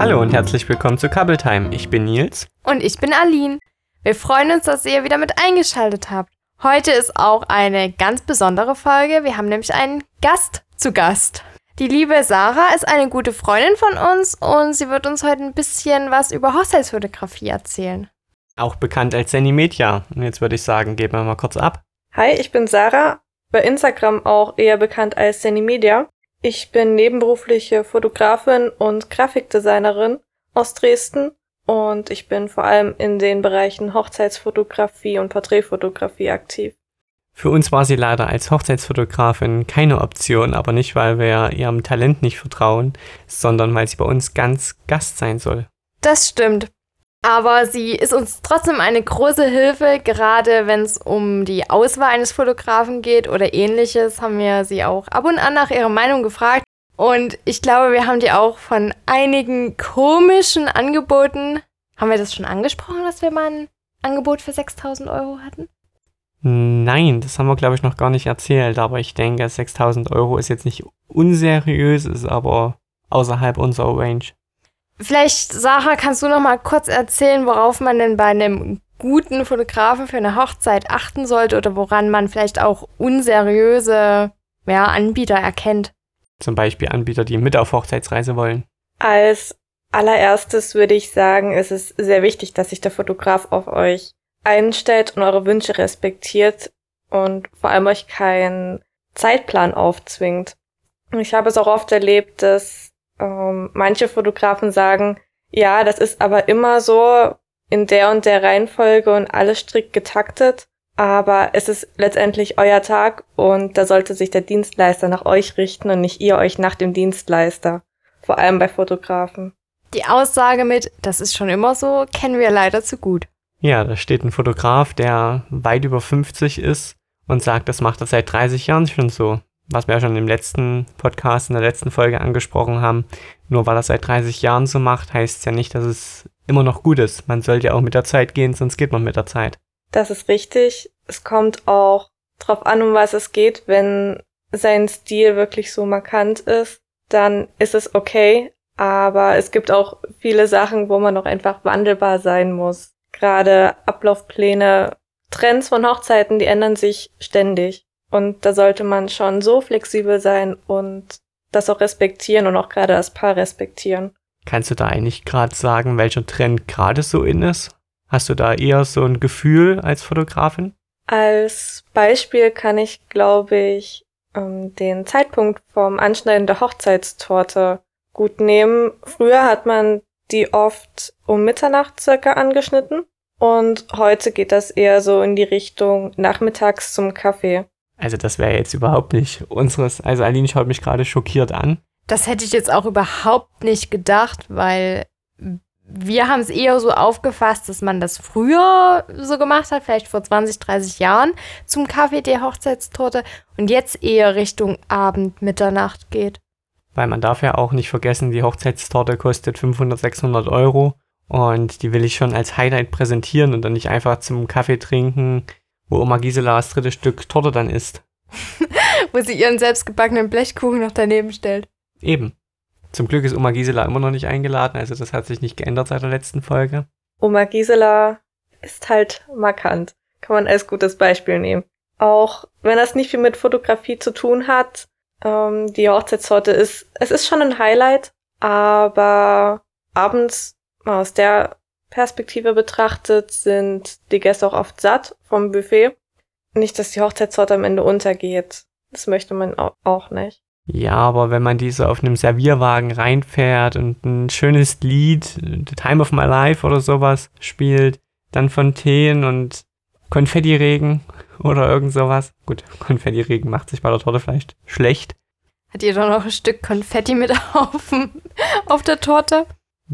[0.00, 1.74] Hallo und herzlich willkommen zu Couple Time.
[1.74, 2.46] Ich bin Nils.
[2.64, 3.58] Und ich bin Aline.
[4.02, 6.32] Wir freuen uns, dass ihr wieder mit eingeschaltet habt.
[6.62, 9.24] Heute ist auch eine ganz besondere Folge.
[9.24, 11.44] Wir haben nämlich einen Gast zu Gast.
[11.78, 15.52] Die liebe Sarah ist eine gute Freundin von uns und sie wird uns heute ein
[15.52, 18.08] bisschen was über Hochzeitsfotografie erzählen.
[18.56, 20.06] Auch bekannt als Sandy Media.
[20.16, 21.82] Und jetzt würde ich sagen, geben wir mal kurz ab.
[22.14, 23.20] Hi, ich bin Sarah,
[23.52, 26.08] bei Instagram auch eher bekannt als Sandy Media.
[26.42, 30.20] Ich bin nebenberufliche Fotografin und Grafikdesignerin
[30.54, 31.32] aus Dresden
[31.66, 36.74] und ich bin vor allem in den Bereichen Hochzeitsfotografie und Porträtfotografie aktiv.
[37.32, 42.22] Für uns war sie leider als Hochzeitsfotografin keine Option, aber nicht, weil wir ihrem Talent
[42.22, 42.94] nicht vertrauen,
[43.26, 45.66] sondern weil sie bei uns ganz Gast sein soll.
[46.00, 46.70] Das stimmt.
[47.22, 52.32] Aber sie ist uns trotzdem eine große Hilfe, gerade wenn es um die Auswahl eines
[52.32, 56.64] Fotografen geht oder ähnliches, haben wir sie auch ab und an nach ihrer Meinung gefragt.
[56.96, 61.60] Und ich glaube, wir haben die auch von einigen komischen Angeboten.
[61.96, 63.68] Haben wir das schon angesprochen, dass wir mal ein
[64.02, 65.68] Angebot für 6000 Euro hatten?
[66.42, 70.38] Nein, das haben wir, glaube ich, noch gar nicht erzählt, aber ich denke, 6000 Euro
[70.38, 72.78] ist jetzt nicht unseriös, ist aber
[73.10, 74.24] außerhalb unserer Range.
[75.00, 80.06] Vielleicht, Sarah, kannst du noch mal kurz erzählen, worauf man denn bei einem guten Fotografen
[80.06, 84.32] für eine Hochzeit achten sollte oder woran man vielleicht auch unseriöse
[84.66, 85.92] ja, Anbieter erkennt?
[86.38, 88.64] Zum Beispiel Anbieter, die mit auf Hochzeitsreise wollen.
[88.98, 89.56] Als
[89.90, 94.12] allererstes würde ich sagen, es ist sehr wichtig, dass sich der Fotograf auf euch
[94.44, 96.70] einstellt und eure Wünsche respektiert
[97.10, 98.82] und vor allem euch keinen
[99.14, 100.56] Zeitplan aufzwingt.
[101.12, 102.89] Ich habe es auch oft erlebt, dass
[103.20, 105.18] ähm, manche Fotografen sagen,
[105.50, 107.34] ja, das ist aber immer so
[107.68, 110.66] in der und der Reihenfolge und alles strikt getaktet.
[110.96, 115.90] Aber es ist letztendlich euer Tag und da sollte sich der Dienstleister nach euch richten
[115.90, 117.82] und nicht ihr euch nach dem Dienstleister.
[118.22, 119.54] Vor allem bei Fotografen.
[119.94, 123.26] Die Aussage mit, das ist schon immer so, kennen wir leider zu gut.
[123.60, 128.06] Ja, da steht ein Fotograf, der weit über 50 ist und sagt, das macht er
[128.06, 131.90] seit 30 Jahren schon so was wir ja schon im letzten Podcast, in der letzten
[131.90, 133.04] Folge angesprochen haben,
[133.48, 136.62] nur weil er seit 30 Jahren so macht, heißt es ja nicht, dass es immer
[136.62, 137.28] noch gut ist.
[137.28, 139.58] Man sollte ja auch mit der Zeit gehen, sonst geht man mit der Zeit.
[139.92, 140.90] Das ist richtig.
[141.06, 143.64] Es kommt auch drauf an, um was es geht.
[143.66, 144.22] Wenn
[144.52, 148.52] sein Stil wirklich so markant ist, dann ist es okay.
[148.76, 152.94] Aber es gibt auch viele Sachen, wo man noch einfach wandelbar sein muss.
[153.12, 154.96] Gerade Ablaufpläne,
[155.30, 157.86] Trends von Hochzeiten, die ändern sich ständig.
[158.10, 161.20] Und da sollte man schon so flexibel sein und
[161.52, 164.14] das auch respektieren und auch gerade das Paar respektieren.
[164.46, 167.76] Kannst du da eigentlich gerade sagen, welcher Trend gerade so in ist?
[168.08, 170.74] Hast du da eher so ein Gefühl als Fotografin?
[171.06, 174.04] Als Beispiel kann ich, glaube ich,
[174.34, 177.80] ähm, den Zeitpunkt vom Anschneiden der Hochzeitstorte
[178.12, 178.92] gut nehmen.
[179.04, 183.04] Früher hat man die oft um Mitternacht circa angeschnitten
[183.38, 187.64] und heute geht das eher so in die Richtung nachmittags zum Kaffee.
[188.00, 190.00] Also das wäre jetzt überhaupt nicht unseres.
[190.00, 191.78] Also Aline schaut mich gerade schockiert an.
[192.06, 195.04] Das hätte ich jetzt auch überhaupt nicht gedacht, weil
[195.92, 200.22] wir haben es eher so aufgefasst, dass man das früher so gemacht hat, vielleicht vor
[200.22, 201.32] 20, 30 Jahren
[201.66, 203.24] zum Kaffee der Hochzeitstorte
[203.56, 206.40] und jetzt eher Richtung Abend, Mitternacht geht.
[206.94, 210.94] Weil man darf ja auch nicht vergessen, die Hochzeitstorte kostet 500, 600 Euro
[211.28, 215.44] und die will ich schon als Highlight präsentieren und dann nicht einfach zum Kaffee trinken
[215.90, 218.02] wo Oma Gisela das dritte Stück Torte dann isst.
[219.12, 221.68] wo sie ihren selbstgebackenen Blechkuchen noch daneben stellt.
[222.00, 222.32] Eben.
[222.92, 225.88] Zum Glück ist Oma Gisela immer noch nicht eingeladen, also das hat sich nicht geändert
[225.88, 226.86] seit der letzten Folge.
[227.20, 228.20] Oma Gisela
[228.62, 229.94] ist halt markant.
[230.20, 231.64] Kann man als gutes Beispiel nehmen.
[231.98, 234.88] Auch wenn das nicht viel mit Fotografie zu tun hat,
[235.24, 239.62] ähm, die Hochzeitstorte ist, es ist schon ein Highlight, aber
[239.94, 241.56] abends aus der
[241.90, 245.96] Perspektive betrachtet, sind die Gäste auch oft satt vom Buffet.
[246.54, 248.64] Nicht, dass die Hochzeitstorte am Ende untergeht.
[248.90, 250.42] Das möchte man auch nicht.
[250.66, 256.00] Ja, aber wenn man diese auf einem Servierwagen reinfährt und ein schönes Lied, The Time
[256.00, 257.98] of My Life oder sowas spielt,
[258.30, 259.62] dann Fontänen und
[260.10, 261.00] Konfettiregen
[261.40, 262.32] oder irgend sowas.
[262.46, 265.16] Gut, Konfettiregen macht sich bei der Torte vielleicht schlecht.
[265.72, 267.92] Hat ihr doch noch ein Stück Konfetti mit auf,
[268.66, 269.46] auf der Torte?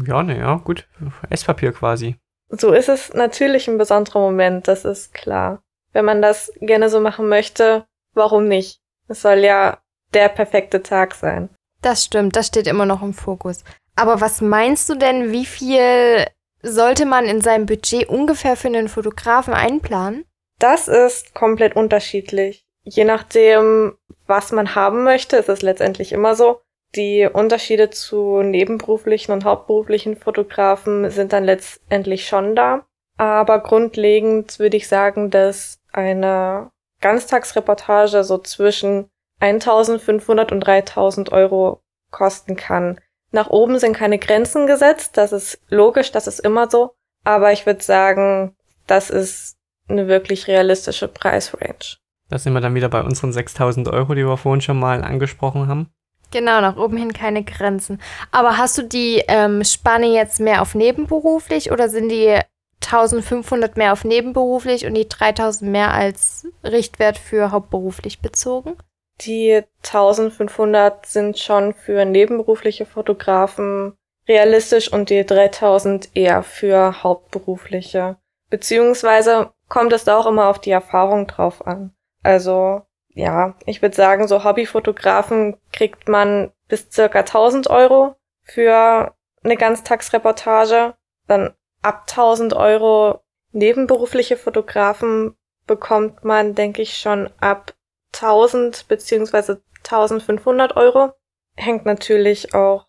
[0.05, 0.87] Ja, naja, gut.
[1.29, 2.15] Esspapier quasi.
[2.49, 5.61] So ist es natürlich ein besonderer Moment, das ist klar.
[5.91, 8.79] Wenn man das gerne so machen möchte, warum nicht?
[9.07, 9.79] Es soll ja
[10.13, 11.49] der perfekte Tag sein.
[11.81, 13.63] Das stimmt, das steht immer noch im Fokus.
[13.95, 16.25] Aber was meinst du denn, wie viel
[16.61, 20.25] sollte man in seinem Budget ungefähr für einen Fotografen einplanen?
[20.59, 22.65] Das ist komplett unterschiedlich.
[22.83, 26.61] Je nachdem, was man haben möchte, ist es letztendlich immer so.
[26.95, 32.85] Die Unterschiede zu nebenberuflichen und hauptberuflichen Fotografen sind dann letztendlich schon da.
[33.17, 41.81] Aber grundlegend würde ich sagen, dass eine Ganztagsreportage so zwischen 1500 und 3000 Euro
[42.11, 42.99] kosten kann.
[43.31, 46.93] Nach oben sind keine Grenzen gesetzt, das ist logisch, das ist immer so.
[47.23, 48.55] Aber ich würde sagen,
[48.87, 49.57] das ist
[49.89, 51.97] eine wirklich realistische Preisrange.
[52.29, 55.67] Da sind wir dann wieder bei unseren 6000 Euro, die wir vorhin schon mal angesprochen
[55.67, 55.91] haben.
[56.31, 58.01] Genau, nach oben hin keine Grenzen.
[58.31, 62.39] Aber hast du die ähm, Spanne jetzt mehr auf nebenberuflich oder sind die
[62.83, 68.75] 1500 mehr auf nebenberuflich und die 3000 mehr als Richtwert für hauptberuflich bezogen?
[69.21, 73.95] Die 1500 sind schon für nebenberufliche Fotografen
[74.27, 78.17] realistisch und die 3000 eher für hauptberufliche.
[78.49, 81.93] Beziehungsweise kommt es da auch immer auf die Erfahrung drauf an.
[82.23, 82.81] Also
[83.17, 90.93] ja, ich würde sagen, so Hobbyfotografen kriegt man bis circa 1000 Euro für eine Ganztagsreportage.
[91.25, 93.21] Dann ab 1000 Euro
[93.53, 95.35] nebenberufliche Fotografen
[95.65, 97.73] bekommt man, denke ich, schon ab
[98.13, 101.11] 1000 beziehungsweise 1500 Euro.
[101.55, 102.85] Hängt natürlich auch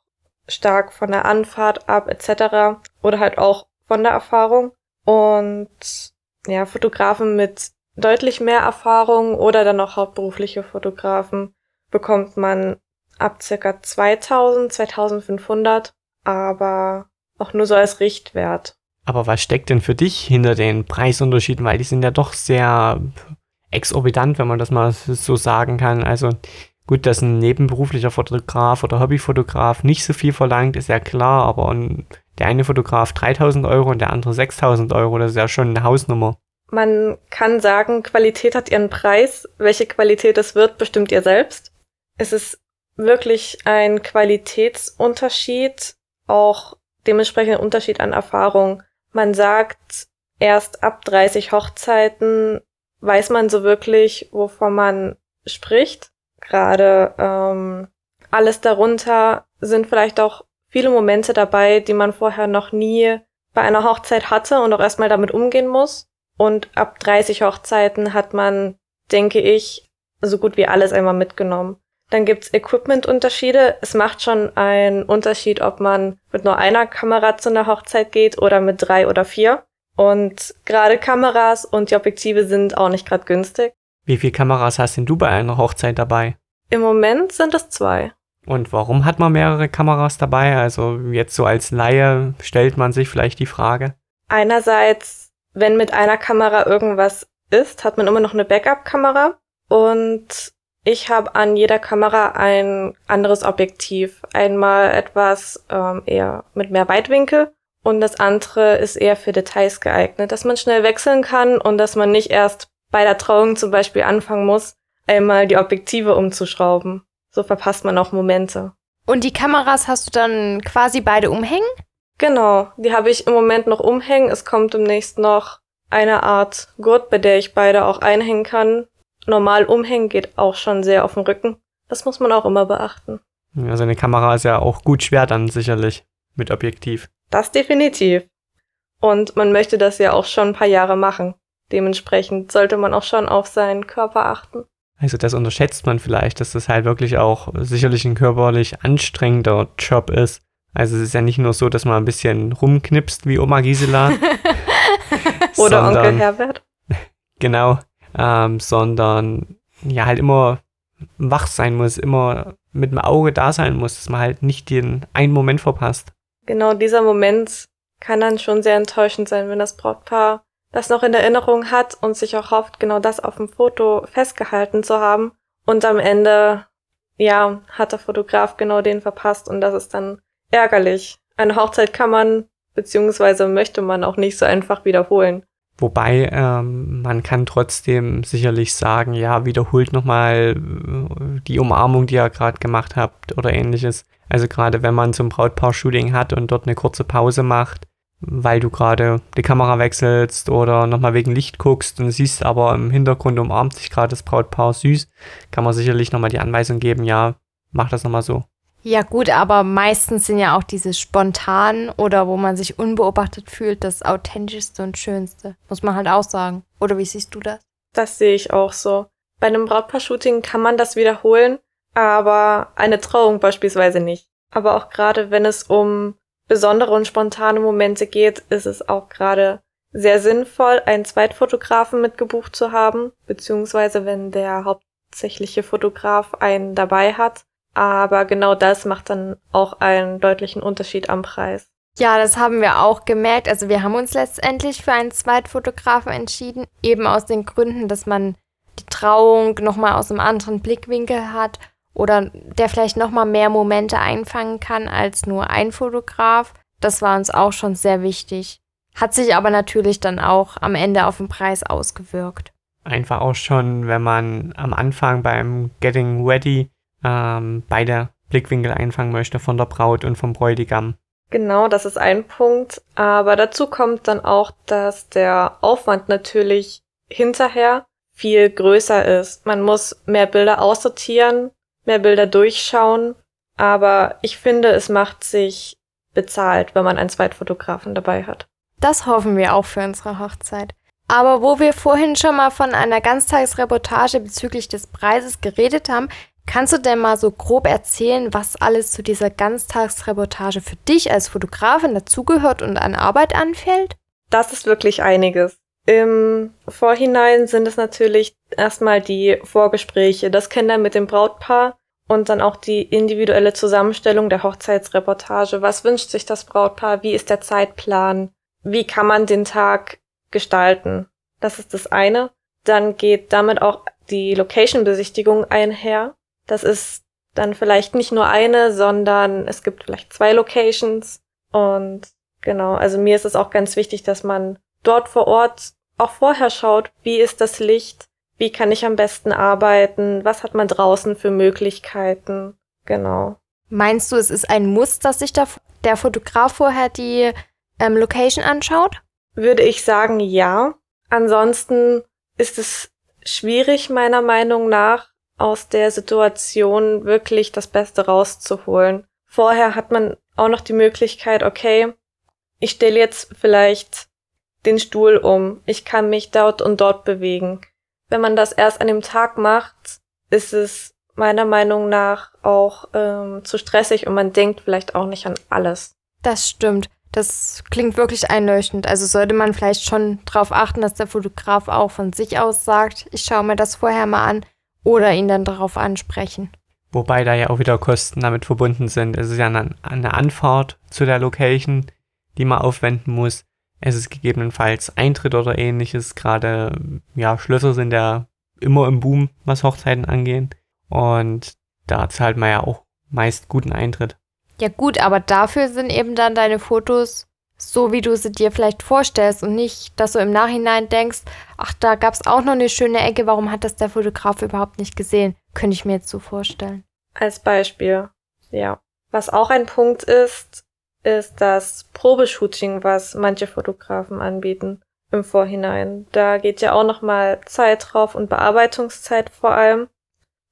[0.46, 2.78] stark von der Anfahrt ab etc.
[3.02, 4.72] oder halt auch von der Erfahrung.
[5.06, 6.12] Und
[6.46, 11.54] ja, Fotografen mit deutlich mehr Erfahrung oder dann auch hauptberufliche Fotografen
[11.90, 12.76] bekommt man
[13.18, 15.92] ab circa 2000, 2500,
[16.24, 17.06] aber
[17.38, 18.76] auch nur so als Richtwert.
[19.04, 21.64] Aber was steckt denn für dich hinter den Preisunterschieden?
[21.64, 23.00] Weil die sind ja doch sehr
[23.70, 26.04] exorbitant, wenn man das mal so sagen kann.
[26.04, 26.30] Also
[26.86, 31.74] gut, dass ein nebenberuflicher Fotograf oder Hobbyfotograf nicht so viel verlangt, ist ja klar, aber
[32.38, 35.82] der eine Fotograf 3000 Euro und der andere 6000 Euro, das ist ja schon eine
[35.82, 36.36] Hausnummer.
[36.70, 39.48] Man kann sagen, Qualität hat ihren Preis.
[39.58, 41.72] Welche Qualität es wird, bestimmt ihr selbst.
[42.18, 42.60] Es ist
[42.96, 45.94] wirklich ein Qualitätsunterschied,
[46.26, 46.76] auch
[47.06, 48.82] dementsprechend ein Unterschied an Erfahrung.
[49.12, 52.60] Man sagt, erst ab 30 Hochzeiten
[53.00, 55.16] weiß man so wirklich, wovon man
[55.46, 56.10] spricht.
[56.40, 57.88] Gerade ähm,
[58.30, 63.18] alles darunter sind vielleicht auch viele Momente dabei, die man vorher noch nie
[63.54, 66.07] bei einer Hochzeit hatte und auch erstmal damit umgehen muss.
[66.38, 68.76] Und ab 30 Hochzeiten hat man,
[69.12, 69.90] denke ich,
[70.22, 71.76] so gut wie alles einmal mitgenommen.
[72.10, 73.76] Dann gibt's Equipment-Unterschiede.
[73.82, 78.40] Es macht schon einen Unterschied, ob man mit nur einer Kamera zu einer Hochzeit geht
[78.40, 79.64] oder mit drei oder vier.
[79.94, 83.74] Und gerade Kameras und die Objektive sind auch nicht gerade günstig.
[84.06, 86.36] Wie viele Kameras hast denn du bei einer Hochzeit dabei?
[86.70, 88.12] Im Moment sind es zwei.
[88.46, 90.56] Und warum hat man mehrere Kameras dabei?
[90.56, 93.94] Also jetzt so als Laie stellt man sich vielleicht die Frage.
[94.28, 100.52] Einerseits wenn mit einer Kamera irgendwas ist, hat man immer noch eine Backup-Kamera und
[100.84, 104.22] ich habe an jeder Kamera ein anderes Objektiv.
[104.32, 107.52] Einmal etwas ähm, eher mit mehr Weitwinkel
[107.82, 111.96] und das andere ist eher für Details geeignet, dass man schnell wechseln kann und dass
[111.96, 117.02] man nicht erst bei der Trauung zum Beispiel anfangen muss, einmal die Objektive umzuschrauben.
[117.30, 118.72] So verpasst man auch Momente.
[119.06, 121.68] Und die Kameras hast du dann quasi beide umhängen?
[122.18, 124.30] Genau, die habe ich im Moment noch umhängen.
[124.30, 128.86] Es kommt demnächst noch eine Art Gurt, bei der ich beide auch einhängen kann.
[129.26, 131.56] Normal umhängen geht auch schon sehr auf den Rücken.
[131.88, 133.20] Das muss man auch immer beachten.
[133.56, 137.08] Also eine Kamera ist ja auch gut schwer dann sicherlich mit Objektiv.
[137.30, 138.24] Das definitiv.
[139.00, 141.34] Und man möchte das ja auch schon ein paar Jahre machen.
[141.72, 144.64] Dementsprechend sollte man auch schon auf seinen Körper achten.
[144.98, 150.10] Also das unterschätzt man vielleicht, dass das halt wirklich auch sicherlich ein körperlich anstrengender Job
[150.10, 150.42] ist.
[150.78, 154.10] Also es ist ja nicht nur so, dass man ein bisschen rumknipst wie Oma Gisela.
[155.56, 156.62] Oder sondern, Onkel Herbert.
[157.40, 157.78] Genau.
[158.16, 160.58] Ähm, sondern ja halt immer
[161.18, 165.04] wach sein muss, immer mit dem Auge da sein muss, dass man halt nicht den
[165.12, 166.12] einen Moment verpasst.
[166.46, 167.66] Genau, dieser Moment
[167.98, 172.16] kann dann schon sehr enttäuschend sein, wenn das Brautpaar das noch in Erinnerung hat und
[172.16, 175.32] sich auch hofft, genau das auf dem Foto festgehalten zu haben.
[175.66, 176.66] Und am Ende,
[177.16, 180.20] ja, hat der Fotograf genau den verpasst und das ist dann
[180.50, 181.16] ärgerlich.
[181.36, 185.42] Eine Hochzeit kann man beziehungsweise möchte man auch nicht so einfach wiederholen.
[185.80, 192.30] Wobei ähm, man kann trotzdem sicherlich sagen, ja, wiederholt nochmal äh, die Umarmung, die ihr
[192.30, 194.04] gerade gemacht habt oder ähnliches.
[194.28, 197.86] Also gerade wenn man zum Brautpaar-Shooting hat und dort eine kurze Pause macht,
[198.20, 202.90] weil du gerade die Kamera wechselst oder nochmal wegen Licht guckst und siehst aber im
[202.90, 205.08] Hintergrund umarmt sich gerade das Brautpaar süß,
[205.52, 207.36] kann man sicherlich nochmal die Anweisung geben, ja,
[207.70, 208.44] mach das nochmal so.
[208.82, 213.84] Ja gut, aber meistens sind ja auch diese spontan oder wo man sich unbeobachtet fühlt,
[213.84, 215.56] das authentischste und schönste.
[215.68, 216.64] Muss man halt auch sagen.
[216.80, 217.60] Oder wie siehst du das?
[217.94, 219.06] Das sehe ich auch so.
[219.40, 221.58] Bei einem Brautpaar-Shooting kann man das wiederholen,
[221.94, 224.28] aber eine Trauung beispielsweise nicht.
[224.50, 226.14] Aber auch gerade wenn es um
[226.48, 229.60] besondere und spontane Momente geht, ist es auch gerade
[229.92, 237.44] sehr sinnvoll, einen Zweitfotografen mitgebucht zu haben, beziehungsweise wenn der hauptsächliche Fotograf einen dabei hat.
[237.78, 241.70] Aber genau das macht dann auch einen deutlichen Unterschied am Preis.
[241.96, 243.48] Ja, das haben wir auch gemerkt.
[243.48, 248.34] Also wir haben uns letztendlich für einen Zweitfotografen entschieden, eben aus den Gründen, dass man
[248.80, 251.60] die Trauung nochmal aus einem anderen Blickwinkel hat
[251.94, 256.54] oder der vielleicht nochmal mehr Momente einfangen kann als nur ein Fotograf.
[256.80, 258.58] Das war uns auch schon sehr wichtig.
[258.96, 262.52] Hat sich aber natürlich dann auch am Ende auf den Preis ausgewirkt.
[262.82, 266.70] Einfach auch schon, wenn man am Anfang beim Getting Ready
[267.04, 270.94] ähm, beide Blickwinkel einfangen möchte von der Braut und vom Bräutigam.
[271.30, 272.82] Genau, das ist ein Punkt.
[272.94, 279.46] Aber dazu kommt dann auch, dass der Aufwand natürlich hinterher viel größer ist.
[279.46, 281.50] Man muss mehr Bilder aussortieren,
[281.84, 283.14] mehr Bilder durchschauen.
[283.56, 285.76] Aber ich finde, es macht sich
[286.14, 288.46] bezahlt, wenn man einen Zweitfotografen dabei hat.
[288.80, 290.74] Das hoffen wir auch für unsere Hochzeit.
[291.08, 296.08] Aber wo wir vorhin schon mal von einer Ganztagsreportage bezüglich des Preises geredet haben,
[296.48, 301.28] Kannst du denn mal so grob erzählen, was alles zu dieser Ganztagsreportage für dich als
[301.28, 303.96] Fotografin dazugehört und an Arbeit anfällt?
[304.30, 305.58] Das ist wirklich einiges.
[305.84, 311.76] Im Vorhinein sind es natürlich erstmal die Vorgespräche, das Kennenlernen mit dem Brautpaar
[312.08, 315.60] und dann auch die individuelle Zusammenstellung der Hochzeitsreportage.
[315.60, 317.02] Was wünscht sich das Brautpaar?
[317.02, 318.30] Wie ist der Zeitplan?
[318.62, 319.98] Wie kann man den Tag
[320.30, 321.08] gestalten?
[321.40, 322.30] Das ist das eine.
[322.64, 326.14] Dann geht damit auch die Location-Besichtigung einher.
[326.48, 331.20] Das ist dann vielleicht nicht nur eine, sondern es gibt vielleicht zwei Locations.
[331.52, 332.08] Und
[332.40, 336.50] genau, also mir ist es auch ganz wichtig, dass man dort vor Ort auch vorher
[336.50, 341.16] schaut, wie ist das Licht, wie kann ich am besten arbeiten, was hat man draußen
[341.16, 342.56] für Möglichkeiten.
[342.86, 343.36] Genau.
[343.68, 345.48] Meinst du, es ist ein Muss, dass sich der,
[345.84, 347.32] der Fotograf vorher die
[347.78, 349.02] ähm, Location anschaut?
[349.34, 350.74] Würde ich sagen, ja.
[351.10, 352.02] Ansonsten
[352.36, 352.90] ist es
[353.24, 359.06] schwierig, meiner Meinung nach, aus der Situation wirklich das Beste rauszuholen.
[359.26, 361.94] Vorher hat man auch noch die Möglichkeit, okay,
[362.58, 364.08] ich stelle jetzt vielleicht
[364.66, 367.60] den Stuhl um, ich kann mich dort und dort bewegen.
[368.08, 373.44] Wenn man das erst an dem Tag macht, ist es meiner Meinung nach auch ähm,
[373.44, 375.94] zu stressig und man denkt vielleicht auch nicht an alles.
[376.22, 376.88] Das stimmt.
[377.12, 378.86] Das klingt wirklich einleuchtend.
[378.86, 383.06] Also sollte man vielleicht schon darauf achten, dass der Fotograf auch von sich aus sagt,
[383.12, 384.44] ich schaue mir das vorher mal an,
[384.88, 386.50] oder ihn dann darauf ansprechen.
[386.90, 389.18] Wobei da ja auch wieder Kosten damit verbunden sind.
[389.18, 391.84] Es ist ja eine, eine Anfahrt zu der Location,
[392.38, 393.44] die man aufwenden muss.
[393.80, 396.14] Es ist gegebenenfalls Eintritt oder ähnliches.
[396.14, 398.26] Gerade ja, Schlösser sind ja
[398.60, 400.48] immer im Boom, was Hochzeiten angehen.
[400.88, 401.52] Und
[401.86, 404.16] da zahlt man ja auch meist guten Eintritt.
[404.58, 407.28] Ja gut, aber dafür sind eben dann deine Fotos
[407.60, 411.22] so, wie du sie dir vielleicht vorstellst und nicht, dass du im Nachhinein denkst,
[411.56, 414.78] ach, da gab es auch noch eine schöne Ecke, warum hat das der Fotograf überhaupt
[414.78, 415.34] nicht gesehen?
[415.54, 416.84] Könnte ich mir jetzt so vorstellen.
[417.14, 418.08] Als Beispiel,
[418.50, 418.80] ja.
[419.10, 420.64] Was auch ein Punkt ist,
[421.02, 426.06] ist das Probeshooting, was manche Fotografen anbieten im Vorhinein.
[426.12, 429.88] Da geht ja auch nochmal Zeit drauf und Bearbeitungszeit vor allem.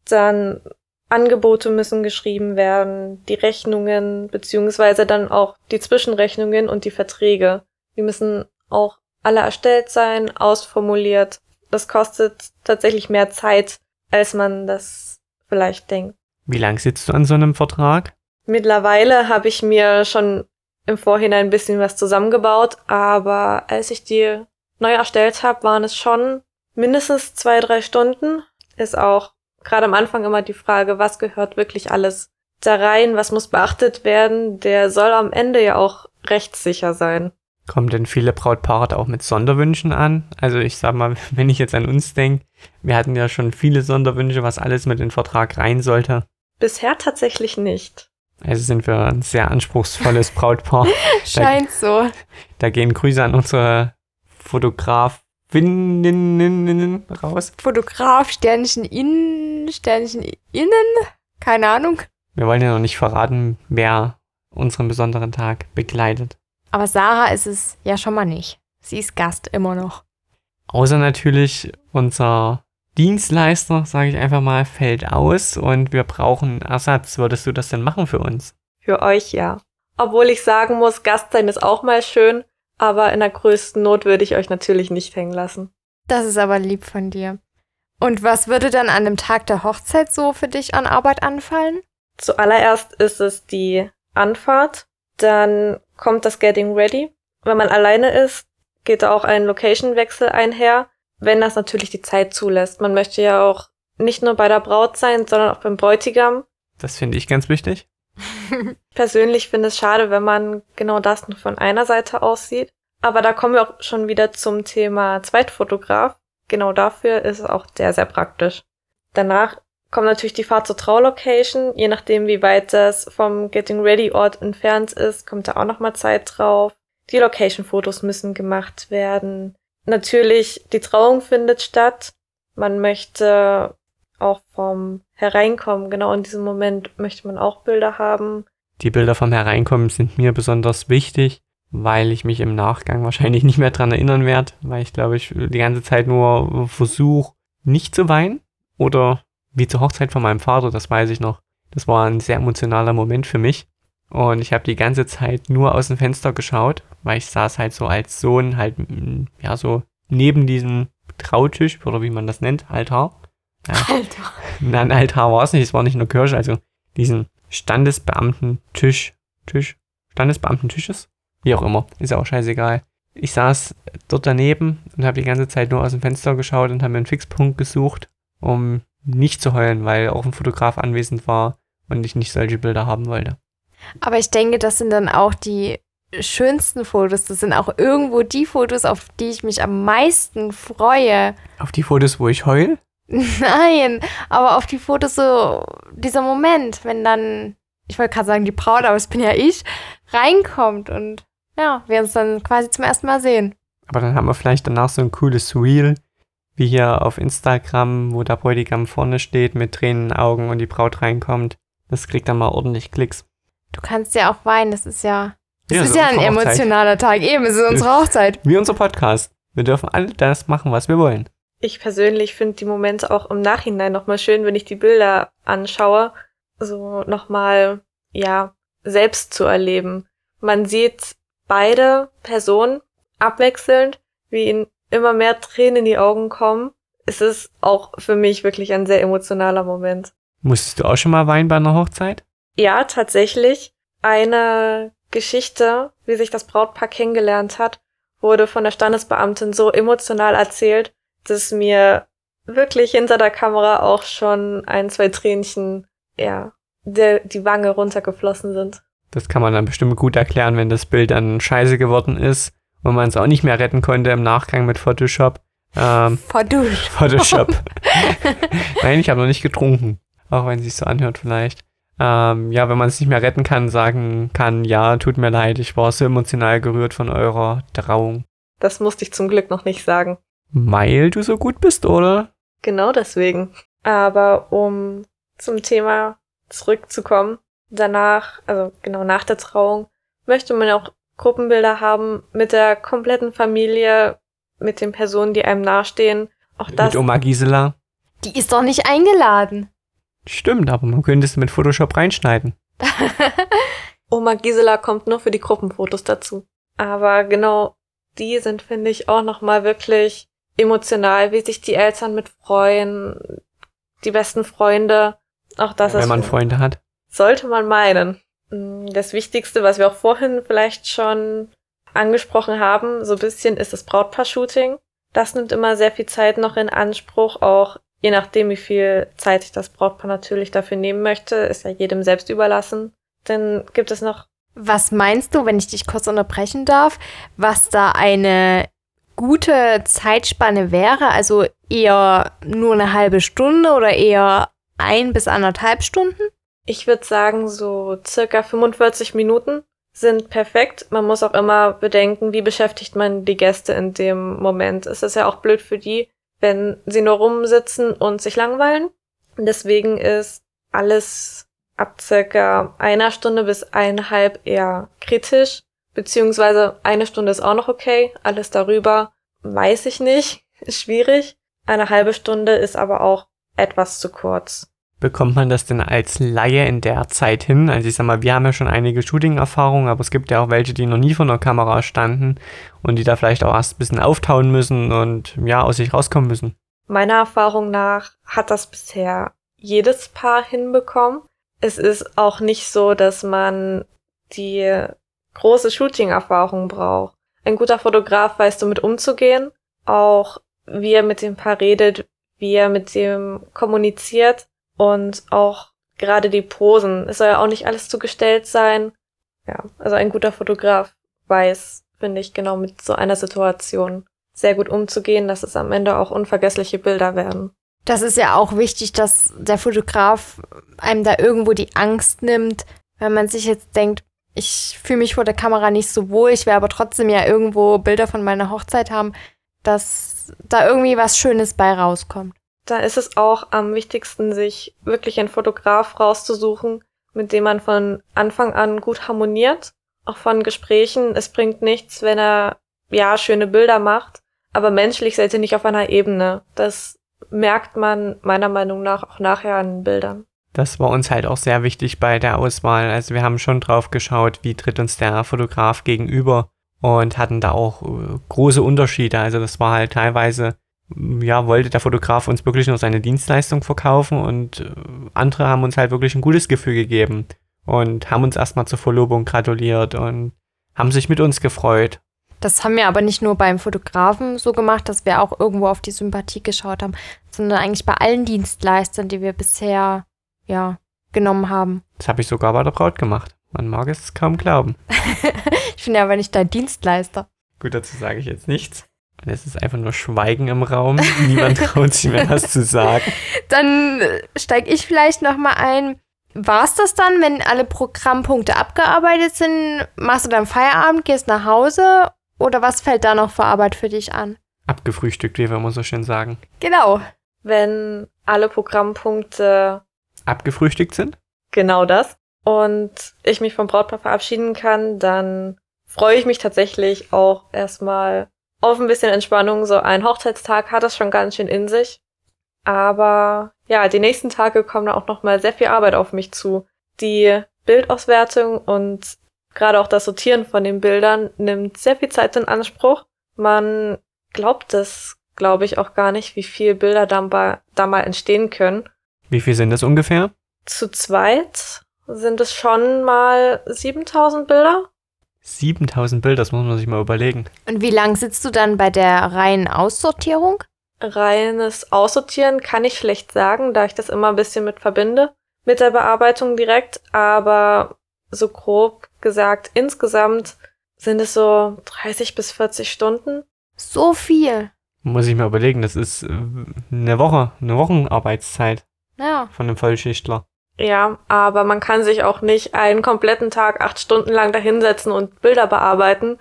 [0.08, 0.62] Dann
[1.08, 7.62] Angebote müssen geschrieben werden, die Rechnungen, beziehungsweise dann auch die Zwischenrechnungen und die Verträge.
[7.96, 11.40] Die müssen auch alle erstellt sein, ausformuliert.
[11.70, 13.78] Das kostet tatsächlich mehr Zeit,
[14.10, 16.16] als man das vielleicht denkt.
[16.46, 18.14] Wie lang sitzt du an so einem Vertrag?
[18.46, 20.44] Mittlerweile habe ich mir schon
[20.86, 24.42] im Vorhinein ein bisschen was zusammengebaut, aber als ich die
[24.78, 26.42] neu erstellt habe, waren es schon
[26.75, 28.42] mindestens zwei, drei Stunden.
[28.76, 29.32] Ist auch
[29.66, 32.30] gerade am Anfang immer die Frage, was gehört wirklich alles
[32.61, 37.32] da rein, was muss beachtet werden, der soll am Ende ja auch rechtssicher sein.
[37.66, 40.28] Kommen denn viele Brautpaare auch mit Sonderwünschen an?
[40.40, 42.44] Also ich sag mal, wenn ich jetzt an uns denke,
[42.82, 46.25] wir hatten ja schon viele Sonderwünsche, was alles mit in den Vertrag rein sollte.
[46.58, 48.11] Bisher tatsächlich nicht.
[48.42, 50.87] Also sind wir ein sehr anspruchsvolles Brautpaar.
[51.25, 52.11] Scheint da, so.
[52.58, 53.94] Da gehen Grüße an unsere
[54.38, 57.53] Fotograf Winnen raus.
[57.61, 60.71] Fotograf, Sternchen innen, Sternchen innen,
[61.41, 62.03] keine Ahnung.
[62.35, 64.19] Wir wollen ja noch nicht verraten, wer
[64.50, 66.37] unseren besonderen Tag begleitet.
[66.71, 68.61] Aber Sarah ist es ja schon mal nicht.
[68.81, 70.05] Sie ist Gast immer noch.
[70.69, 72.65] Außer natürlich unser
[72.99, 77.19] Dienstleister, sage ich einfach mal, fällt aus und wir brauchen Ersatz.
[77.19, 78.55] Würdest du das denn machen für uns?
[78.81, 79.59] Für euch ja.
[79.97, 82.45] Obwohl ich sagen muss, Gast sein ist auch mal schön,
[82.78, 85.73] aber in der größten Not würde ich euch natürlich nicht hängen lassen.
[86.09, 87.38] Das ist aber lieb von dir.
[87.99, 91.80] Und was würde dann an dem Tag der Hochzeit so für dich an Arbeit anfallen?
[92.18, 97.14] Zuallererst ist es die Anfahrt, dann kommt das Getting Ready.
[97.42, 98.47] Wenn man alleine ist,
[98.85, 102.80] geht da auch ein Location-Wechsel einher, wenn das natürlich die Zeit zulässt.
[102.80, 103.68] Man möchte ja auch
[103.99, 106.45] nicht nur bei der Braut sein, sondern auch beim Bräutigam.
[106.78, 107.88] Das finde ich ganz wichtig.
[108.94, 112.70] Persönlich finde es schade, wenn man genau das nur von einer Seite aussieht.
[113.02, 116.16] Aber da kommen wir auch schon wieder zum Thema Zweitfotograf.
[116.49, 118.62] Genau dafür ist es auch sehr, sehr praktisch.
[119.12, 121.76] Danach kommt natürlich die Fahrt zur Traulocation.
[121.76, 125.94] Je nachdem, wie weit das vom Getting Ready Ort entfernt ist, kommt da auch nochmal
[125.94, 126.76] Zeit drauf.
[127.11, 129.54] Die Location-Fotos müssen gemacht werden.
[129.85, 132.12] Natürlich, die Trauung findet statt.
[132.54, 133.76] Man möchte
[134.18, 138.44] auch vom Hereinkommen, genau in diesem Moment möchte man auch Bilder haben.
[138.82, 143.56] Die Bilder vom Hereinkommen sind mir besonders wichtig, weil ich mich im Nachgang wahrscheinlich nicht
[143.56, 147.32] mehr dran erinnern werde, weil ich glaube, ich die ganze Zeit nur versuche,
[147.64, 148.40] nicht zu weinen.
[148.76, 151.40] Oder wie zur Hochzeit von meinem Vater, das weiß ich noch.
[151.70, 153.66] Das war ein sehr emotionaler Moment für mich.
[154.11, 157.73] Und ich habe die ganze Zeit nur aus dem Fenster geschaut, weil ich saß halt
[157.73, 158.75] so als Sohn halt,
[159.40, 163.18] ja, so neben diesem Trautisch oder wie man das nennt, Altar.
[163.68, 163.75] Ja.
[163.88, 164.32] Alter.
[164.61, 166.58] Nein, Altar war es nicht, es war nicht nur Kirche, also
[166.96, 169.14] diesen Standesbeamtentisch,
[169.46, 169.76] Tisch,
[170.12, 171.08] Standesbeamtentisches,
[171.42, 172.82] wie auch immer, ist ja auch scheißegal.
[173.14, 173.75] Ich saß
[174.08, 176.99] dort daneben und habe die ganze Zeit nur aus dem Fenster geschaut und habe mir
[176.99, 181.58] einen Fixpunkt gesucht, um nicht zu heulen, weil auch ein Fotograf anwesend war
[181.88, 183.38] und ich nicht solche Bilder haben wollte.
[184.00, 185.78] Aber ich denke, das sind dann auch die
[186.20, 187.25] schönsten Fotos.
[187.25, 191.35] Das sind auch irgendwo die Fotos, auf die ich mich am meisten freue.
[191.58, 192.78] Auf die Fotos, wo ich heul?
[193.08, 198.52] Nein, aber auf die Fotos so, dieser Moment, wenn dann, ich wollte gerade sagen die
[198.52, 199.62] Braut, aber es bin ja ich,
[200.08, 201.25] reinkommt und
[201.56, 203.54] ja, wir uns dann quasi zum ersten Mal sehen.
[203.88, 205.94] Aber dann haben wir vielleicht danach so ein cooles Reel,
[206.56, 210.58] wie hier auf Instagram, wo der Bräutigam vorne steht mit Tränen in den Augen und
[210.58, 211.56] die Braut reinkommt.
[211.88, 213.25] Das kriegt dann mal ordentlich Klicks.
[213.72, 215.34] Du kannst ja auch weinen, das ist ja,
[215.68, 216.47] das Ja, ist so ja ein unsere Hochzeit.
[216.54, 217.21] emotionaler Tag.
[217.23, 218.40] Eben, es ist unsere Hochzeit.
[218.42, 219.32] Wie unser Podcast.
[219.54, 221.28] Wir dürfen all das machen, was wir wollen.
[221.60, 226.12] Ich persönlich finde die Momente auch im Nachhinein nochmal schön, wenn ich die Bilder anschaue,
[226.58, 227.80] so nochmal,
[228.12, 230.06] ja, selbst zu erleben.
[230.40, 231.16] Man sieht
[231.49, 232.80] beide Personen
[233.19, 236.73] abwechselnd, wie ihnen immer mehr Tränen in die Augen kommen.
[237.06, 240.12] Es ist auch für mich wirklich ein sehr emotionaler Moment.
[240.42, 242.25] Musstest du auch schon mal weinen bei einer Hochzeit?
[242.56, 243.73] Ja, tatsächlich.
[244.02, 247.80] Eine Geschichte, wie sich das Brautpaar kennengelernt hat,
[248.21, 250.92] wurde von der Standesbeamtin so emotional erzählt,
[251.30, 252.06] dass mir
[252.47, 255.86] wirklich hinter der Kamera auch schon ein, zwei Tränchen,
[256.19, 256.52] ja,
[256.84, 258.82] der, die Wange runtergeflossen sind.
[259.10, 262.95] Das kann man dann bestimmt gut erklären, wenn das Bild dann scheiße geworden ist und
[262.95, 265.41] man es auch nicht mehr retten konnte im Nachgang mit Photoshop.
[265.76, 266.89] Ähm, Verdusch.
[266.91, 267.49] Photoshop.
[268.82, 270.00] Nein, ich habe noch nicht getrunken.
[270.30, 271.60] Auch wenn es sich so anhört vielleicht.
[271.99, 275.58] Ähm, ja, wenn man es nicht mehr retten kann, sagen kann, ja, tut mir leid,
[275.58, 278.25] ich war so emotional gerührt von eurer Trauung.
[278.60, 280.19] Das musste ich zum Glück noch nicht sagen.
[280.52, 282.32] Weil du so gut bist, oder?
[282.63, 283.54] Genau deswegen.
[283.82, 285.04] Aber um
[285.39, 289.89] zum Thema zurückzukommen, danach, also genau nach der Trauung,
[290.26, 294.19] möchte man auch Gruppenbilder haben mit der kompletten Familie,
[294.59, 296.28] mit den Personen, die einem nahestehen.
[296.59, 296.95] Auch das.
[296.95, 297.75] Mit Oma Gisela.
[298.25, 299.71] Die ist doch nicht eingeladen.
[300.26, 302.54] Stimmt, aber man könnte es mit Photoshop reinschneiden.
[304.11, 306.47] Oma Gisela kommt nur für die Gruppenfotos dazu.
[306.76, 307.76] Aber genau
[308.19, 313.19] die sind, finde ich, auch nochmal wirklich emotional, wie sich die Eltern mit freuen,
[314.04, 315.16] die besten Freunde.
[315.58, 316.78] Auch das wenn ist, man Freunde hat.
[317.08, 318.21] sollte man meinen.
[318.50, 321.49] Mm, Das Wichtigste, was wir auch vorhin vielleicht schon
[321.95, 324.78] angesprochen haben, so ein bisschen ist das Brautpaar-Shooting.
[325.12, 329.42] Das nimmt immer sehr viel Zeit noch in Anspruch, auch je nachdem, wie viel Zeit
[329.42, 332.92] sich das Brautpaar natürlich dafür nehmen möchte, ist ja jedem selbst überlassen.
[333.25, 336.99] Dann gibt es noch Was meinst du, wenn ich dich kurz unterbrechen darf,
[337.38, 338.66] was da eine
[339.17, 341.09] gute Zeitspanne wäre?
[341.09, 346.23] Also eher nur eine halbe Stunde oder eher ein bis anderthalb Stunden?
[346.67, 350.87] Ich würde sagen, so circa 45 Minuten sind perfekt.
[350.91, 354.87] Man muss auch immer bedenken, wie beschäftigt man die Gäste in dem Moment.
[354.87, 358.91] Es ist ja auch blöd für die, wenn sie nur rumsitzen und sich langweilen.
[359.39, 365.63] Deswegen ist alles ab circa einer Stunde bis eineinhalb eher kritisch.
[365.97, 368.13] Beziehungsweise eine Stunde ist auch noch okay.
[368.23, 370.45] Alles darüber weiß ich nicht.
[370.61, 371.37] Ist schwierig.
[371.67, 374.73] Eine halbe Stunde ist aber auch etwas zu kurz.
[375.00, 377.69] Bekommt man das denn als Laie in der Zeit hin?
[377.69, 380.49] Also ich sag mal, wir haben ja schon einige Shooting-Erfahrungen, aber es gibt ja auch
[380.49, 382.37] welche, die noch nie vor der Kamera standen
[382.82, 386.28] und die da vielleicht auch erst ein bisschen auftauen müssen und ja, aus sich rauskommen
[386.28, 386.56] müssen.
[386.87, 391.21] meiner Erfahrung nach hat das bisher jedes Paar hinbekommen.
[391.61, 393.85] Es ist auch nicht so, dass man
[394.32, 394.87] die
[395.36, 397.14] große Shooting-Erfahrung braucht.
[397.44, 399.52] Ein guter Fotograf weiß damit umzugehen,
[399.84, 402.06] auch wie er mit dem Paar redet,
[402.38, 405.68] wie er mit dem kommuniziert und auch
[405.99, 407.08] gerade die Posen.
[407.08, 408.92] Es soll ja auch nicht alles zugestellt sein.
[409.46, 410.94] Ja, also ein guter Fotograf
[411.28, 415.96] weiß, finde ich, genau mit so einer Situation sehr gut umzugehen, dass es am Ende
[415.96, 417.52] auch unvergessliche Bilder werden.
[417.84, 420.42] Das ist ja auch wichtig, dass der Fotograf
[420.76, 422.66] einem da irgendwo die Angst nimmt,
[422.99, 424.02] wenn man sich jetzt denkt,
[424.36, 427.78] ich fühle mich vor der Kamera nicht so wohl, ich will aber trotzdem ja irgendwo
[427.78, 429.12] Bilder von meiner Hochzeit haben,
[429.62, 432.34] dass da irgendwie was Schönes bei rauskommt.
[432.66, 438.02] Da ist es auch am wichtigsten, sich wirklich einen Fotograf rauszusuchen, mit dem man von
[438.14, 439.72] Anfang an gut harmoniert.
[440.04, 441.16] Auch von Gesprächen.
[441.16, 442.58] Es bringt nichts, wenn er
[442.90, 444.20] ja schöne Bilder macht,
[444.52, 446.42] aber menschlich seid ihr nicht auf einer Ebene.
[446.54, 446.99] Das
[447.30, 450.26] merkt man meiner Meinung nach auch nachher an Bildern.
[450.56, 452.88] Das war uns halt auch sehr wichtig bei der Auswahl.
[452.88, 456.49] Also wir haben schon drauf geschaut, wie tritt uns der Fotograf gegenüber
[456.80, 459.19] und hatten da auch äh, große Unterschiede.
[459.19, 460.56] Also das war halt teilweise,
[461.21, 464.71] ja, wollte der Fotograf uns wirklich nur seine Dienstleistung verkaufen und äh,
[465.12, 467.26] andere haben uns halt wirklich ein gutes Gefühl gegeben
[467.66, 470.32] und haben uns erstmal zur Verlobung gratuliert und
[470.75, 472.00] haben sich mit uns gefreut.
[472.40, 475.82] Das haben wir aber nicht nur beim Fotografen so gemacht, dass wir auch irgendwo auf
[475.82, 476.95] die Sympathie geschaut haben,
[477.30, 480.05] sondern eigentlich bei allen Dienstleistern, die wir bisher
[480.47, 480.78] ja
[481.13, 481.82] genommen haben.
[481.99, 483.37] Das habe ich sogar bei der Braut gemacht.
[483.52, 484.76] Man mag es kaum glauben.
[485.76, 487.28] ich bin ja aber nicht dein Dienstleister.
[487.59, 488.85] Gut, dazu sage ich jetzt nichts.
[489.25, 491.00] Es ist einfach nur Schweigen im Raum.
[491.26, 493.04] Niemand traut sich mehr was zu sagen.
[493.49, 494.00] Dann
[494.37, 496.00] steige ich vielleicht noch mal ein.
[496.35, 499.89] War es das dann, wenn alle Programmpunkte abgearbeitet sind?
[499.97, 503.89] Machst du dann Feierabend, gehst nach Hause oder was fällt da noch für Arbeit für
[503.89, 504.37] dich an?
[504.67, 506.37] Abgefrühstückt, wie wir immer so schön sagen.
[506.61, 507.00] Genau.
[507.43, 509.85] Wenn alle Programmpunkte
[510.26, 511.19] abgefrühstückt sind?
[511.52, 512.17] Genau das.
[512.45, 518.28] Und ich mich vom Brautpaar verabschieden kann, dann freue ich mich tatsächlich auch erstmal
[518.60, 519.65] auf ein bisschen Entspannung.
[519.67, 522.00] So ein Hochzeitstag hat das schon ganz schön in sich.
[522.65, 526.67] Aber ja, die nächsten Tage kommen da auch nochmal sehr viel Arbeit auf mich zu.
[527.00, 529.19] Die Bildauswertung und
[529.54, 533.06] gerade auch das Sortieren von den Bildern nimmt sehr viel Zeit in Anspruch.
[533.36, 533.99] Man
[534.32, 538.89] glaubt es, glaube ich, auch gar nicht, wie viel Bilder da, da mal entstehen können.
[539.30, 540.30] Wie viel sind das ungefähr?
[540.65, 544.84] Zu zweit sind es schon mal 7000 Bilder.
[545.41, 547.45] 7000 Bilder, das muss man sich mal überlegen.
[547.69, 550.62] Und wie lang sitzt du dann bei der reinen Aussortierung?
[551.00, 555.32] Reines Aussortieren kann ich schlecht sagen, da ich das immer ein bisschen mit verbinde.
[555.65, 557.97] Mit der Bearbeitung direkt, aber
[558.30, 560.56] so grob gesagt, insgesamt
[560.97, 563.43] sind es so 30 bis 40 Stunden.
[563.76, 564.71] So viel.
[565.02, 566.28] Muss ich mir überlegen, das ist äh,
[566.91, 568.86] eine Woche, eine Wochenarbeitszeit.
[569.19, 569.49] Ja.
[569.52, 570.47] Von einem Vollschichtler.
[570.79, 575.41] Ja, aber man kann sich auch nicht einen kompletten Tag acht Stunden lang dahinsetzen und
[575.41, 576.39] Bilder bearbeiten.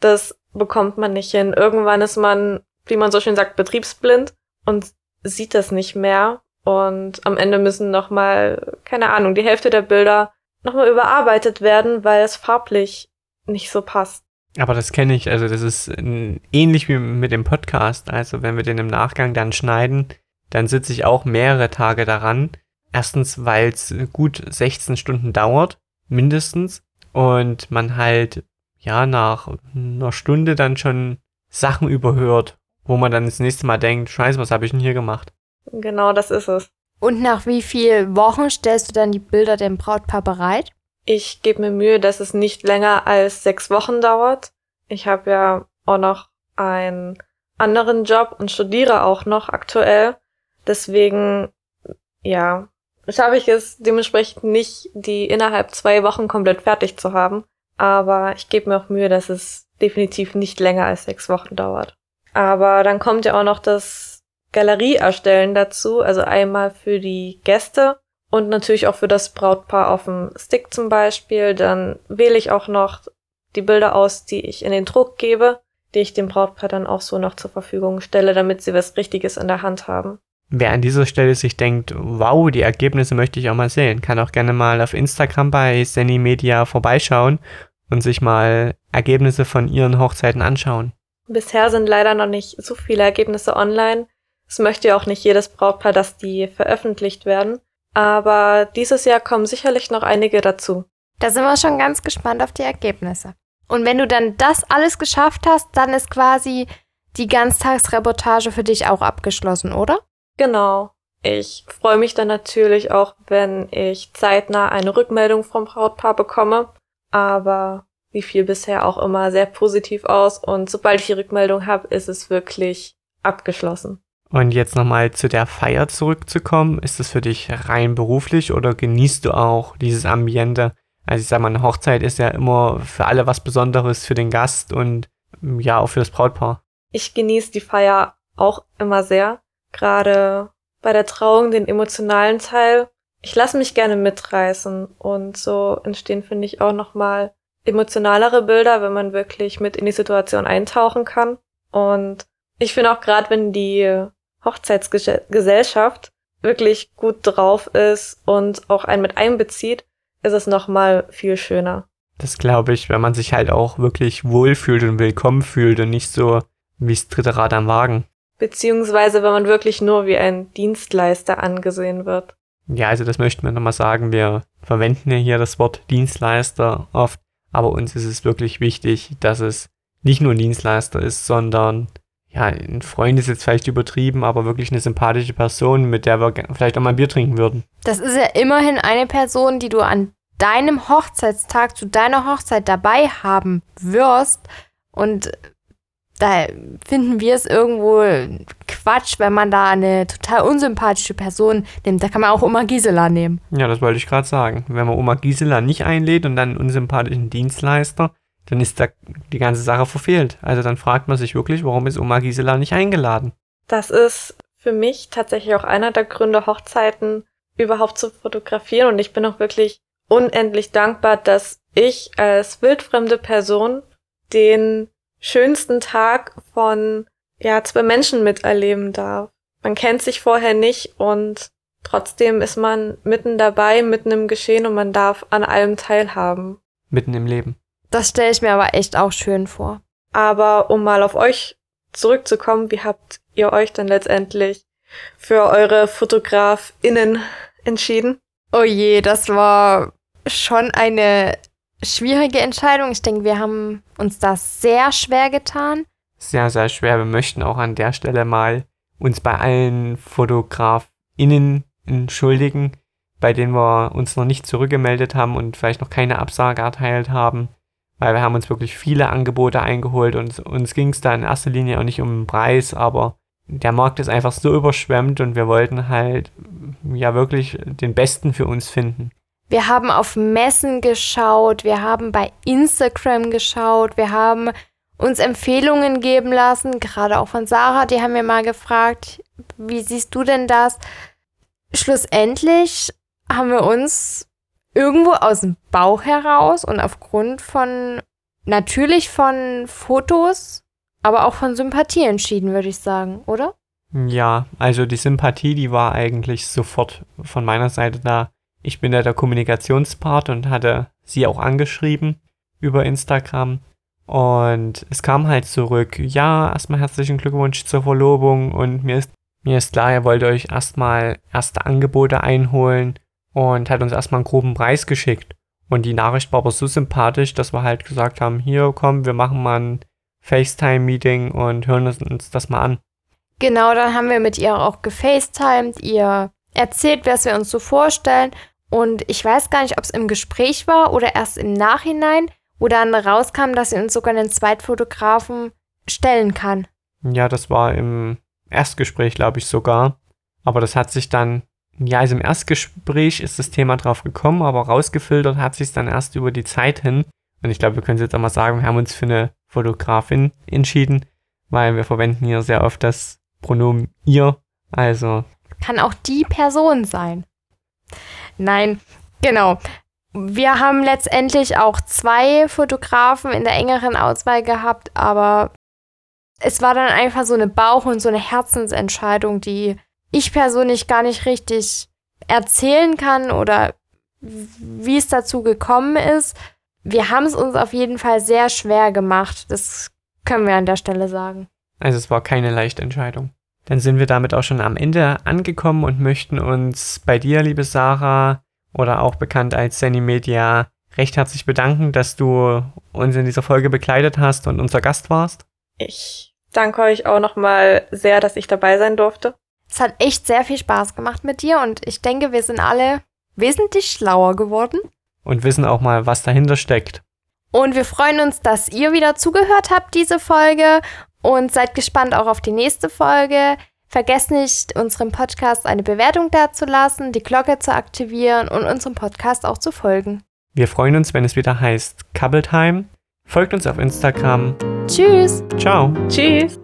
[0.00, 1.52] Das bekommt man nicht hin.
[1.52, 6.40] Irgendwann ist man, wie man so schön sagt, betriebsblind und sieht das nicht mehr.
[6.64, 12.24] Und am Ende müssen nochmal, keine Ahnung, die Hälfte der Bilder nochmal überarbeitet werden, weil
[12.24, 13.10] es farblich
[13.46, 14.24] nicht so passt.
[14.58, 18.10] Aber das kenne ich, also das ist ähnlich wie mit dem Podcast.
[18.10, 20.08] Also wenn wir den im Nachgang dann schneiden,
[20.50, 22.50] dann sitze ich auch mehrere Tage daran.
[22.92, 25.78] Erstens, weil es gut 16 Stunden dauert,
[26.08, 26.82] mindestens.
[27.12, 28.44] Und man halt,
[28.78, 34.10] ja, nach einer Stunde dann schon Sachen überhört, wo man dann das nächste Mal denkt,
[34.10, 35.32] scheiße, was habe ich denn hier gemacht?
[35.72, 36.70] Genau, das ist es.
[36.98, 40.70] Und nach wie vielen Wochen stellst du dann die Bilder dem Brautpaar bereit?
[41.04, 44.52] Ich gebe mir Mühe, dass es nicht länger als sechs Wochen dauert.
[44.88, 47.18] Ich habe ja auch noch einen
[47.58, 50.16] anderen Job und studiere auch noch aktuell.
[50.66, 51.48] Deswegen,
[52.22, 52.68] ja,
[53.08, 57.44] schaffe ich es dementsprechend nicht, die innerhalb zwei Wochen komplett fertig zu haben.
[57.76, 61.94] Aber ich gebe mir auch Mühe, dass es definitiv nicht länger als sechs Wochen dauert.
[62.32, 67.98] Aber dann kommt ja auch noch das Galerie erstellen dazu, also einmal für die Gäste
[68.30, 71.54] und natürlich auch für das Brautpaar auf dem Stick zum Beispiel.
[71.54, 73.02] Dann wähle ich auch noch
[73.54, 75.60] die Bilder aus, die ich in den Druck gebe,
[75.94, 79.36] die ich dem Brautpaar dann auch so noch zur Verfügung stelle, damit sie was Richtiges
[79.36, 80.18] in der Hand haben.
[80.48, 84.18] Wer an dieser Stelle sich denkt, wow, die Ergebnisse möchte ich auch mal sehen, kann
[84.18, 87.40] auch gerne mal auf Instagram bei Seni Media vorbeischauen
[87.90, 90.92] und sich mal Ergebnisse von ihren Hochzeiten anschauen.
[91.28, 94.06] Bisher sind leider noch nicht so viele Ergebnisse online.
[94.48, 97.58] Es möchte ja auch nicht jedes Brautpaar, dass die veröffentlicht werden.
[97.94, 100.84] Aber dieses Jahr kommen sicherlich noch einige dazu.
[101.18, 103.34] Da sind wir schon ganz gespannt auf die Ergebnisse.
[103.68, 106.66] Und wenn du dann das alles geschafft hast, dann ist quasi
[107.16, 109.98] die Ganztagsreportage für dich auch abgeschlossen, oder?
[110.36, 110.90] Genau.
[111.22, 116.68] Ich freue mich dann natürlich auch, wenn ich zeitnah eine Rückmeldung vom Brautpaar bekomme.
[117.10, 120.38] Aber wie viel bisher auch immer sehr positiv aus.
[120.38, 124.02] Und sobald ich die Rückmeldung habe, ist es wirklich abgeschlossen.
[124.30, 126.78] Und jetzt nochmal zu der Feier zurückzukommen.
[126.78, 130.74] Ist das für dich rein beruflich oder genießt du auch dieses Ambiente?
[131.06, 134.30] Also ich sag mal, eine Hochzeit ist ja immer für alle was Besonderes, für den
[134.30, 135.08] Gast und
[135.42, 136.62] ja, auch für das Brautpaar.
[136.92, 139.40] Ich genieße die Feier auch immer sehr.
[139.76, 142.88] Gerade bei der Trauung den emotionalen Teil.
[143.20, 147.34] Ich lasse mich gerne mitreißen und so entstehen, finde ich, auch nochmal
[147.64, 151.38] emotionalere Bilder, wenn man wirklich mit in die Situation eintauchen kann.
[151.72, 152.26] Und
[152.58, 154.06] ich finde auch gerade, wenn die
[154.44, 159.84] Hochzeitsgesellschaft wirklich gut drauf ist und auch einen mit einbezieht,
[160.22, 161.88] ist es nochmal viel schöner.
[162.18, 166.10] Das glaube ich, wenn man sich halt auch wirklich wohlfühlt und willkommen fühlt und nicht
[166.10, 166.40] so
[166.78, 168.04] wie das dritte Rad am Wagen.
[168.38, 172.36] Beziehungsweise, wenn man wirklich nur wie ein Dienstleister angesehen wird.
[172.68, 174.12] Ja, also das möchten wir nochmal sagen.
[174.12, 177.20] Wir verwenden ja hier das Wort Dienstleister oft,
[177.52, 179.68] aber uns ist es wirklich wichtig, dass es
[180.02, 181.88] nicht nur ein Dienstleister ist, sondern
[182.28, 186.34] ja, ein Freund ist jetzt vielleicht übertrieben, aber wirklich eine sympathische Person, mit der wir
[186.52, 187.64] vielleicht auch mal ein Bier trinken würden.
[187.84, 193.08] Das ist ja immerhin eine Person, die du an deinem Hochzeitstag zu deiner Hochzeit dabei
[193.08, 194.40] haben wirst.
[194.90, 195.32] Und
[196.18, 196.46] da
[196.86, 198.02] finden wir es irgendwo
[198.66, 202.02] Quatsch, wenn man da eine total unsympathische Person nimmt.
[202.02, 203.40] Da kann man auch Oma Gisela nehmen.
[203.50, 204.64] Ja, das wollte ich gerade sagen.
[204.68, 208.14] Wenn man Oma Gisela nicht einlädt und dann einen unsympathischen Dienstleister,
[208.46, 208.88] dann ist da
[209.32, 210.38] die ganze Sache verfehlt.
[210.40, 213.32] Also dann fragt man sich wirklich, warum ist Oma Gisela nicht eingeladen?
[213.66, 217.24] Das ist für mich tatsächlich auch einer der Gründe, Hochzeiten
[217.56, 218.88] überhaupt zu fotografieren.
[218.88, 223.82] Und ich bin auch wirklich unendlich dankbar, dass ich als wildfremde Person
[224.32, 224.88] den
[225.20, 227.06] schönsten Tag von
[227.38, 229.30] ja zwei Menschen miterleben darf.
[229.62, 231.48] Man kennt sich vorher nicht und
[231.82, 236.58] trotzdem ist man mitten dabei, mitten im Geschehen und man darf an allem teilhaben.
[236.90, 237.56] Mitten im Leben.
[237.90, 239.80] Das stelle ich mir aber echt auch schön vor.
[240.12, 241.56] Aber um mal auf euch
[241.92, 244.64] zurückzukommen, wie habt ihr euch dann letztendlich
[245.16, 247.22] für eure FotografInnen
[247.64, 248.18] entschieden?
[248.52, 249.92] Oh je, das war
[250.26, 251.36] schon eine
[251.82, 252.90] schwierige Entscheidung.
[252.90, 255.84] Ich denke, wir haben uns da sehr schwer getan.
[256.18, 256.98] Sehr, sehr schwer.
[256.98, 258.64] Wir möchten auch an der Stelle mal
[258.98, 262.72] uns bei allen FotografInnen entschuldigen,
[263.20, 267.48] bei denen wir uns noch nicht zurückgemeldet haben und vielleicht noch keine Absage erteilt haben
[267.98, 271.50] weil wir haben uns wirklich viele Angebote eingeholt und uns ging es da in erster
[271.50, 275.46] Linie auch nicht um den Preis, aber der Markt ist einfach so überschwemmt und wir
[275.46, 276.32] wollten halt
[276.92, 279.10] ja wirklich den besten für uns finden.
[279.48, 284.50] Wir haben auf Messen geschaut, wir haben bei Instagram geschaut, wir haben
[284.98, 289.22] uns Empfehlungen geben lassen, gerade auch von Sarah, die haben mir mal gefragt,
[289.56, 290.78] wie siehst du denn das?
[291.72, 292.92] Schlussendlich
[293.30, 294.28] haben wir uns
[294.74, 298.00] irgendwo aus dem Bauch heraus und aufgrund von,
[298.44, 300.64] natürlich von Fotos,
[301.02, 303.54] aber auch von Sympathie entschieden, würde ich sagen, oder?
[303.92, 308.30] Ja, also die Sympathie, die war eigentlich sofort von meiner Seite da.
[308.66, 312.20] Ich bin ja der Kommunikationspart und hatte sie auch angeschrieben
[312.58, 313.60] über Instagram.
[314.06, 319.12] Und es kam halt zurück, ja, erstmal herzlichen Glückwunsch zur Verlobung und mir ist,
[319.44, 322.98] mir ist klar, ihr wollt euch erstmal erste Angebote einholen
[323.32, 325.36] und hat uns erstmal einen groben Preis geschickt.
[325.68, 329.12] Und die Nachricht war aber so sympathisch, dass wir halt gesagt haben, hier komm, wir
[329.12, 329.80] machen mal ein
[330.22, 332.78] FaceTime-Meeting und hören uns das mal an.
[333.38, 338.32] Genau, dann haben wir mit ihr auch gefacetimed, ihr erzählt, was wir uns so vorstellen.
[338.70, 342.68] Und ich weiß gar nicht, ob es im Gespräch war oder erst im Nachhinein, wo
[342.68, 345.52] dann rauskam, dass sie uns sogar einen Zweitfotografen
[345.88, 346.66] stellen kann.
[347.02, 348.18] Ja, das war im
[348.50, 350.00] Erstgespräch, glaube ich sogar.
[350.44, 351.42] Aber das hat sich dann
[351.78, 356.16] ja, also im Erstgespräch ist das Thema drauf gekommen, aber rausgefiltert hat sich dann erst
[356.16, 357.04] über die Zeit hin.
[357.42, 360.32] Und ich glaube, wir können jetzt auch mal sagen, wir haben uns für eine Fotografin
[360.46, 361.04] entschieden,
[361.50, 364.38] weil wir verwenden hier sehr oft das Pronomen ihr.
[364.70, 365.24] Also.
[365.60, 367.24] Kann auch die Person sein.
[368.38, 368.80] Nein,
[369.22, 369.58] genau.
[370.12, 375.52] Wir haben letztendlich auch zwei Fotografen in der engeren Auswahl gehabt, aber
[376.40, 379.76] es war dann einfach so eine Bauch- und so eine Herzensentscheidung, die
[380.10, 381.88] ich persönlich gar nicht richtig
[382.28, 383.74] erzählen kann oder
[384.20, 386.36] wie es dazu gekommen ist.
[386.82, 389.50] Wir haben es uns auf jeden Fall sehr schwer gemacht.
[389.50, 389.90] Das
[390.24, 391.48] können wir an der Stelle sagen.
[391.78, 393.30] Also es war keine leichte Entscheidung.
[393.66, 397.64] Dann sind wir damit auch schon am Ende angekommen und möchten uns bei dir, liebe
[397.64, 403.42] Sarah, oder auch bekannt als Sunny Media, recht herzlich bedanken, dass du uns in dieser
[403.42, 405.46] Folge begleitet hast und unser Gast warst.
[405.78, 409.34] Ich danke euch auch nochmal sehr, dass ich dabei sein durfte.
[409.68, 413.02] Es hat echt sehr viel Spaß gemacht mit dir und ich denke, wir sind alle
[413.34, 414.78] wesentlich schlauer geworden.
[415.24, 417.02] Und wissen auch mal, was dahinter steckt.
[417.50, 420.80] Und wir freuen uns, dass ihr wieder zugehört habt, diese Folge.
[421.26, 423.56] Und seid gespannt auch auf die nächste Folge.
[423.88, 429.58] Vergesst nicht, unserem Podcast eine Bewertung dazulassen, die Glocke zu aktivieren und unserem Podcast auch
[429.58, 430.22] zu folgen.
[430.54, 432.84] Wir freuen uns, wenn es wieder heißt Couple Time.
[433.26, 434.54] Folgt uns auf Instagram.
[434.86, 435.42] Tschüss.
[435.58, 435.92] Ciao.
[436.08, 436.60] Tschüss.